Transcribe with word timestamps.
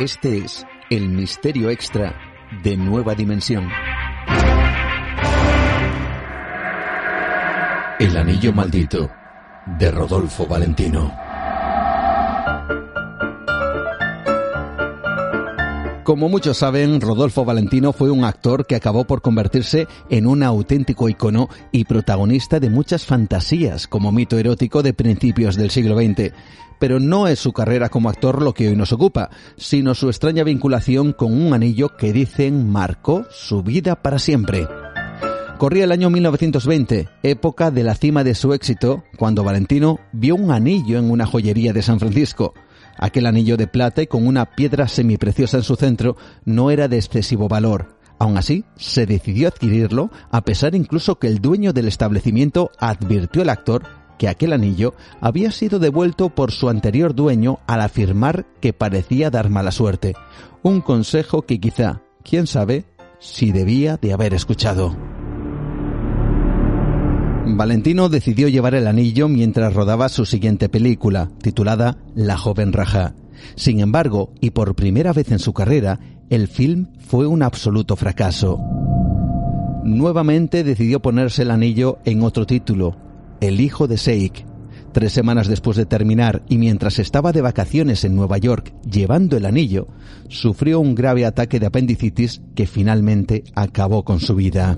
Este 0.00 0.38
es 0.38 0.66
el 0.88 1.10
misterio 1.10 1.68
extra 1.68 2.18
de 2.62 2.74
Nueva 2.74 3.14
Dimensión. 3.14 3.68
El 7.98 8.16
anillo 8.16 8.50
maldito 8.54 9.10
de 9.78 9.90
Rodolfo 9.90 10.46
Valentino. 10.46 11.29
Como 16.10 16.28
muchos 16.28 16.56
saben, 16.56 17.00
Rodolfo 17.00 17.44
Valentino 17.44 17.92
fue 17.92 18.10
un 18.10 18.24
actor 18.24 18.66
que 18.66 18.74
acabó 18.74 19.04
por 19.04 19.22
convertirse 19.22 19.86
en 20.08 20.26
un 20.26 20.42
auténtico 20.42 21.08
icono 21.08 21.48
y 21.70 21.84
protagonista 21.84 22.58
de 22.58 22.68
muchas 22.68 23.06
fantasías 23.06 23.86
como 23.86 24.10
mito 24.10 24.36
erótico 24.36 24.82
de 24.82 24.92
principios 24.92 25.54
del 25.54 25.70
siglo 25.70 25.96
XX. 25.96 26.32
Pero 26.80 26.98
no 26.98 27.28
es 27.28 27.38
su 27.38 27.52
carrera 27.52 27.90
como 27.90 28.08
actor 28.08 28.42
lo 28.42 28.54
que 28.54 28.66
hoy 28.66 28.74
nos 28.74 28.90
ocupa, 28.92 29.30
sino 29.56 29.94
su 29.94 30.08
extraña 30.08 30.42
vinculación 30.42 31.12
con 31.12 31.32
un 31.32 31.54
anillo 31.54 31.96
que 31.96 32.12
dicen 32.12 32.68
marcó 32.68 33.24
su 33.30 33.62
vida 33.62 34.02
para 34.02 34.18
siempre. 34.18 34.66
Corría 35.58 35.84
el 35.84 35.92
año 35.92 36.10
1920, 36.10 37.08
época 37.22 37.70
de 37.70 37.84
la 37.84 37.94
cima 37.94 38.24
de 38.24 38.34
su 38.34 38.52
éxito, 38.52 39.04
cuando 39.16 39.44
Valentino 39.44 40.00
vio 40.10 40.34
un 40.34 40.50
anillo 40.50 40.98
en 40.98 41.08
una 41.08 41.24
joyería 41.24 41.72
de 41.72 41.82
San 41.82 42.00
Francisco. 42.00 42.52
Aquel 42.98 43.26
anillo 43.26 43.56
de 43.56 43.66
plata 43.66 44.02
y 44.02 44.06
con 44.06 44.26
una 44.26 44.44
piedra 44.44 44.88
semipreciosa 44.88 45.56
en 45.56 45.62
su 45.62 45.76
centro 45.76 46.16
no 46.44 46.70
era 46.70 46.88
de 46.88 46.96
excesivo 46.96 47.48
valor. 47.48 47.96
Aún 48.18 48.36
así, 48.36 48.64
se 48.76 49.06
decidió 49.06 49.48
adquirirlo, 49.48 50.10
a 50.30 50.42
pesar 50.42 50.74
incluso 50.74 51.18
que 51.18 51.26
el 51.26 51.40
dueño 51.40 51.72
del 51.72 51.88
establecimiento 51.88 52.70
advirtió 52.78 53.42
al 53.42 53.48
actor 53.48 53.82
que 54.18 54.28
aquel 54.28 54.52
anillo 54.52 54.94
había 55.22 55.50
sido 55.50 55.78
devuelto 55.78 56.28
por 56.28 56.52
su 56.52 56.68
anterior 56.68 57.14
dueño 57.14 57.60
al 57.66 57.80
afirmar 57.80 58.44
que 58.60 58.74
parecía 58.74 59.30
dar 59.30 59.48
mala 59.48 59.72
suerte. 59.72 60.14
Un 60.62 60.82
consejo 60.82 61.42
que 61.46 61.58
quizá, 61.58 62.02
quién 62.22 62.46
sabe, 62.46 62.84
si 63.18 63.50
debía 63.50 63.96
de 63.96 64.12
haber 64.12 64.34
escuchado. 64.34 64.94
Valentino 67.56 68.08
decidió 68.08 68.48
llevar 68.48 68.74
el 68.74 68.86
anillo 68.86 69.28
mientras 69.28 69.74
rodaba 69.74 70.08
su 70.08 70.24
siguiente 70.24 70.68
película, 70.68 71.30
titulada 71.42 71.98
La 72.14 72.36
joven 72.36 72.72
Raja. 72.72 73.14
Sin 73.56 73.80
embargo, 73.80 74.32
y 74.40 74.50
por 74.50 74.74
primera 74.74 75.12
vez 75.12 75.30
en 75.30 75.38
su 75.38 75.52
carrera, 75.52 75.98
el 76.28 76.48
film 76.48 76.88
fue 76.98 77.26
un 77.26 77.42
absoluto 77.42 77.96
fracaso. 77.96 78.58
Nuevamente 79.84 80.64
decidió 80.64 81.00
ponerse 81.00 81.42
el 81.42 81.50
anillo 81.50 81.98
en 82.04 82.22
otro 82.22 82.46
título, 82.46 82.96
El 83.40 83.60
hijo 83.60 83.88
de 83.88 83.96
Seik. 83.96 84.44
Tres 84.92 85.12
semanas 85.12 85.46
después 85.46 85.76
de 85.76 85.86
terminar 85.86 86.42
y 86.48 86.58
mientras 86.58 86.98
estaba 86.98 87.32
de 87.32 87.40
vacaciones 87.40 88.04
en 88.04 88.16
Nueva 88.16 88.38
York 88.38 88.74
llevando 88.90 89.36
el 89.36 89.46
anillo, 89.46 89.86
sufrió 90.28 90.80
un 90.80 90.94
grave 90.94 91.24
ataque 91.24 91.60
de 91.60 91.66
apendicitis 91.66 92.42
que 92.54 92.66
finalmente 92.66 93.44
acabó 93.54 94.04
con 94.04 94.20
su 94.20 94.34
vida. 94.34 94.76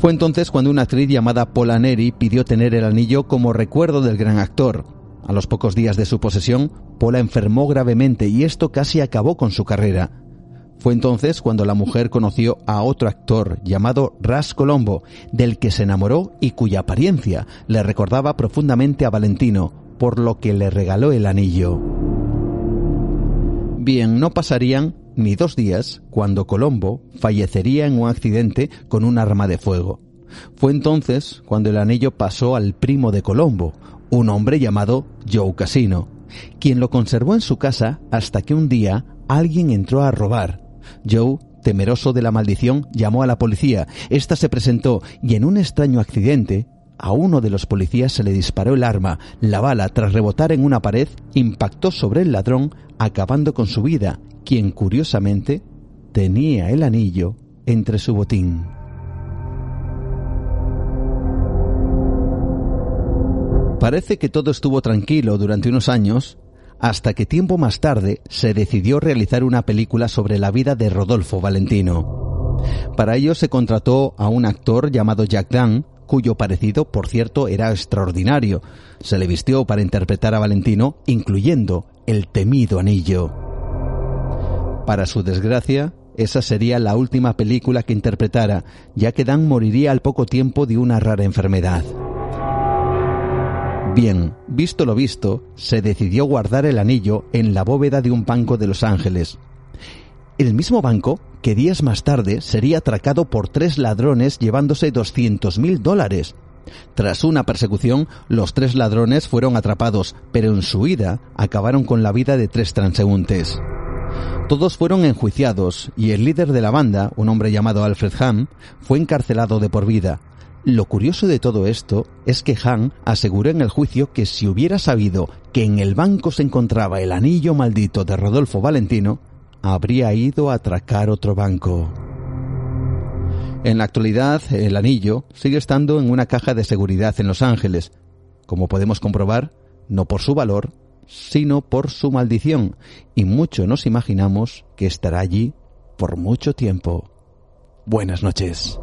Fue 0.00 0.10
entonces 0.10 0.50
cuando 0.50 0.70
una 0.70 0.82
actriz 0.82 1.10
llamada 1.10 1.52
Paula 1.52 1.78
Neri 1.78 2.10
pidió 2.10 2.42
tener 2.42 2.74
el 2.74 2.84
anillo 2.84 3.28
como 3.28 3.52
recuerdo 3.52 4.00
del 4.00 4.16
gran 4.16 4.38
actor. 4.38 4.86
A 5.28 5.34
los 5.34 5.46
pocos 5.46 5.74
días 5.74 5.98
de 5.98 6.06
su 6.06 6.20
posesión, 6.20 6.72
Paula 6.98 7.18
enfermó 7.18 7.68
gravemente 7.68 8.26
y 8.26 8.44
esto 8.44 8.72
casi 8.72 9.02
acabó 9.02 9.36
con 9.36 9.50
su 9.50 9.66
carrera. 9.66 10.10
Fue 10.78 10.94
entonces 10.94 11.42
cuando 11.42 11.66
la 11.66 11.74
mujer 11.74 12.08
conoció 12.08 12.56
a 12.66 12.80
otro 12.80 13.10
actor 13.10 13.60
llamado 13.62 14.16
Ras 14.22 14.54
Colombo, 14.54 15.02
del 15.32 15.58
que 15.58 15.70
se 15.70 15.82
enamoró 15.82 16.32
y 16.40 16.52
cuya 16.52 16.80
apariencia 16.80 17.46
le 17.66 17.82
recordaba 17.82 18.38
profundamente 18.38 19.04
a 19.04 19.10
Valentino, 19.10 19.74
por 19.98 20.18
lo 20.18 20.40
que 20.40 20.54
le 20.54 20.70
regaló 20.70 21.12
el 21.12 21.26
anillo. 21.26 21.78
Bien, 23.76 24.18
no 24.18 24.30
pasarían 24.30 24.94
ni 25.16 25.34
dos 25.34 25.56
días 25.56 26.02
cuando 26.10 26.46
Colombo 26.46 27.02
fallecería 27.18 27.86
en 27.86 27.98
un 27.98 28.08
accidente 28.08 28.70
con 28.88 29.04
un 29.04 29.18
arma 29.18 29.46
de 29.46 29.58
fuego. 29.58 30.00
Fue 30.56 30.72
entonces 30.72 31.42
cuando 31.46 31.70
el 31.70 31.76
anillo 31.76 32.12
pasó 32.12 32.56
al 32.56 32.74
primo 32.74 33.10
de 33.10 33.22
Colombo, 33.22 33.72
un 34.10 34.28
hombre 34.28 34.58
llamado 34.58 35.06
Joe 35.30 35.54
Casino, 35.54 36.08
quien 36.58 36.80
lo 36.80 36.90
conservó 36.90 37.34
en 37.34 37.40
su 37.40 37.56
casa 37.56 38.00
hasta 38.10 38.42
que 38.42 38.54
un 38.54 38.68
día 38.68 39.04
alguien 39.28 39.70
entró 39.70 40.02
a 40.02 40.10
robar. 40.10 40.62
Joe, 41.08 41.38
temeroso 41.62 42.12
de 42.12 42.22
la 42.22 42.30
maldición, 42.30 42.86
llamó 42.92 43.22
a 43.22 43.26
la 43.26 43.38
policía. 43.38 43.86
Esta 44.08 44.36
se 44.36 44.48
presentó 44.48 45.02
y 45.22 45.34
en 45.34 45.44
un 45.44 45.56
extraño 45.56 46.00
accidente 46.00 46.66
a 46.98 47.12
uno 47.12 47.40
de 47.40 47.50
los 47.50 47.66
policías 47.66 48.12
se 48.12 48.22
le 48.22 48.32
disparó 48.32 48.74
el 48.74 48.84
arma. 48.84 49.18
La 49.40 49.60
bala, 49.60 49.88
tras 49.88 50.12
rebotar 50.12 50.52
en 50.52 50.64
una 50.64 50.82
pared, 50.82 51.08
impactó 51.34 51.90
sobre 51.90 52.22
el 52.22 52.32
ladrón, 52.32 52.74
acabando 52.98 53.54
con 53.54 53.66
su 53.66 53.82
vida 53.82 54.20
quien 54.50 54.72
curiosamente 54.72 55.62
tenía 56.10 56.70
el 56.70 56.82
anillo 56.82 57.36
entre 57.66 58.00
su 58.00 58.16
botín. 58.16 58.66
Parece 63.78 64.18
que 64.18 64.28
todo 64.28 64.50
estuvo 64.50 64.82
tranquilo 64.82 65.38
durante 65.38 65.68
unos 65.68 65.88
años, 65.88 66.36
hasta 66.80 67.14
que 67.14 67.26
tiempo 67.26 67.58
más 67.58 67.78
tarde 67.78 68.22
se 68.28 68.52
decidió 68.52 68.98
realizar 68.98 69.44
una 69.44 69.62
película 69.62 70.08
sobre 70.08 70.36
la 70.36 70.50
vida 70.50 70.74
de 70.74 70.90
Rodolfo 70.90 71.40
Valentino. 71.40 72.58
Para 72.96 73.14
ello 73.14 73.36
se 73.36 73.48
contrató 73.48 74.16
a 74.18 74.28
un 74.28 74.46
actor 74.46 74.90
llamado 74.90 75.22
Jack 75.22 75.48
Dunn, 75.48 75.86
cuyo 76.08 76.34
parecido, 76.34 76.90
por 76.90 77.06
cierto, 77.06 77.46
era 77.46 77.70
extraordinario. 77.70 78.62
Se 78.98 79.16
le 79.16 79.28
vistió 79.28 79.64
para 79.64 79.80
interpretar 79.80 80.34
a 80.34 80.40
Valentino, 80.40 80.96
incluyendo 81.06 81.86
el 82.08 82.26
temido 82.26 82.80
anillo. 82.80 83.49
Para 84.90 85.06
su 85.06 85.22
desgracia, 85.22 85.94
esa 86.16 86.42
sería 86.42 86.80
la 86.80 86.96
última 86.96 87.36
película 87.36 87.84
que 87.84 87.92
interpretara, 87.92 88.64
ya 88.96 89.12
que 89.12 89.24
Dan 89.24 89.46
moriría 89.46 89.92
al 89.92 90.00
poco 90.00 90.26
tiempo 90.26 90.66
de 90.66 90.78
una 90.78 90.98
rara 90.98 91.22
enfermedad. 91.22 91.84
Bien, 93.94 94.34
visto 94.48 94.84
lo 94.84 94.96
visto, 94.96 95.44
se 95.54 95.80
decidió 95.80 96.24
guardar 96.24 96.66
el 96.66 96.76
anillo 96.76 97.24
en 97.32 97.54
la 97.54 97.62
bóveda 97.62 98.02
de 98.02 98.10
un 98.10 98.24
banco 98.24 98.56
de 98.56 98.66
Los 98.66 98.82
Ángeles. 98.82 99.38
El 100.38 100.54
mismo 100.54 100.82
banco 100.82 101.20
que 101.40 101.54
días 101.54 101.84
más 101.84 102.02
tarde 102.02 102.40
sería 102.40 102.78
atracado 102.78 103.30
por 103.30 103.48
tres 103.48 103.78
ladrones 103.78 104.40
llevándose 104.40 104.90
200 104.90 105.60
mil 105.60 105.84
dólares. 105.84 106.34
Tras 106.96 107.22
una 107.22 107.44
persecución, 107.44 108.08
los 108.26 108.54
tres 108.54 108.74
ladrones 108.74 109.28
fueron 109.28 109.56
atrapados, 109.56 110.16
pero 110.32 110.52
en 110.52 110.62
su 110.62 110.80
huida 110.80 111.20
acabaron 111.36 111.84
con 111.84 112.02
la 112.02 112.10
vida 112.10 112.36
de 112.36 112.48
tres 112.48 112.74
transeúntes. 112.74 113.60
Todos 114.48 114.76
fueron 114.76 115.04
enjuiciados 115.04 115.92
y 115.96 116.10
el 116.10 116.24
líder 116.24 116.52
de 116.52 116.60
la 116.60 116.70
banda, 116.70 117.12
un 117.16 117.28
hombre 117.28 117.52
llamado 117.52 117.84
Alfred 117.84 118.12
Hahn, 118.18 118.48
fue 118.80 118.98
encarcelado 118.98 119.60
de 119.60 119.70
por 119.70 119.86
vida. 119.86 120.20
Lo 120.64 120.84
curioso 120.84 121.26
de 121.26 121.38
todo 121.38 121.66
esto 121.66 122.06
es 122.26 122.42
que 122.42 122.56
Hahn 122.56 122.92
aseguró 123.04 123.48
en 123.48 123.62
el 123.62 123.70
juicio 123.70 124.12
que 124.12 124.26
si 124.26 124.46
hubiera 124.46 124.78
sabido 124.78 125.30
que 125.52 125.64
en 125.64 125.78
el 125.78 125.94
banco 125.94 126.32
se 126.32 126.42
encontraba 126.42 127.00
el 127.00 127.12
anillo 127.12 127.54
maldito 127.54 128.04
de 128.04 128.16
Rodolfo 128.16 128.60
Valentino, 128.60 129.20
habría 129.62 130.12
ido 130.12 130.50
a 130.50 130.54
atracar 130.54 131.10
otro 131.10 131.34
banco. 131.34 131.90
En 133.62 133.78
la 133.78 133.84
actualidad, 133.84 134.42
el 134.52 134.76
anillo 134.76 135.24
sigue 135.32 135.58
estando 135.58 136.00
en 136.00 136.10
una 136.10 136.26
caja 136.26 136.54
de 136.54 136.64
seguridad 136.64 137.14
en 137.18 137.26
Los 137.26 137.40
Ángeles. 137.40 137.92
Como 138.46 138.68
podemos 138.68 139.00
comprobar, 139.00 139.52
no 139.88 140.06
por 140.06 140.22
su 140.22 140.34
valor, 140.34 140.72
sino 141.06 141.60
por 141.60 141.90
su 141.90 142.10
maldición, 142.10 142.76
y 143.14 143.24
mucho 143.24 143.66
nos 143.66 143.86
imaginamos 143.86 144.64
que 144.76 144.86
estará 144.86 145.20
allí 145.20 145.54
por 145.96 146.16
mucho 146.16 146.54
tiempo. 146.54 147.10
Buenas 147.86 148.22
noches. 148.22 148.78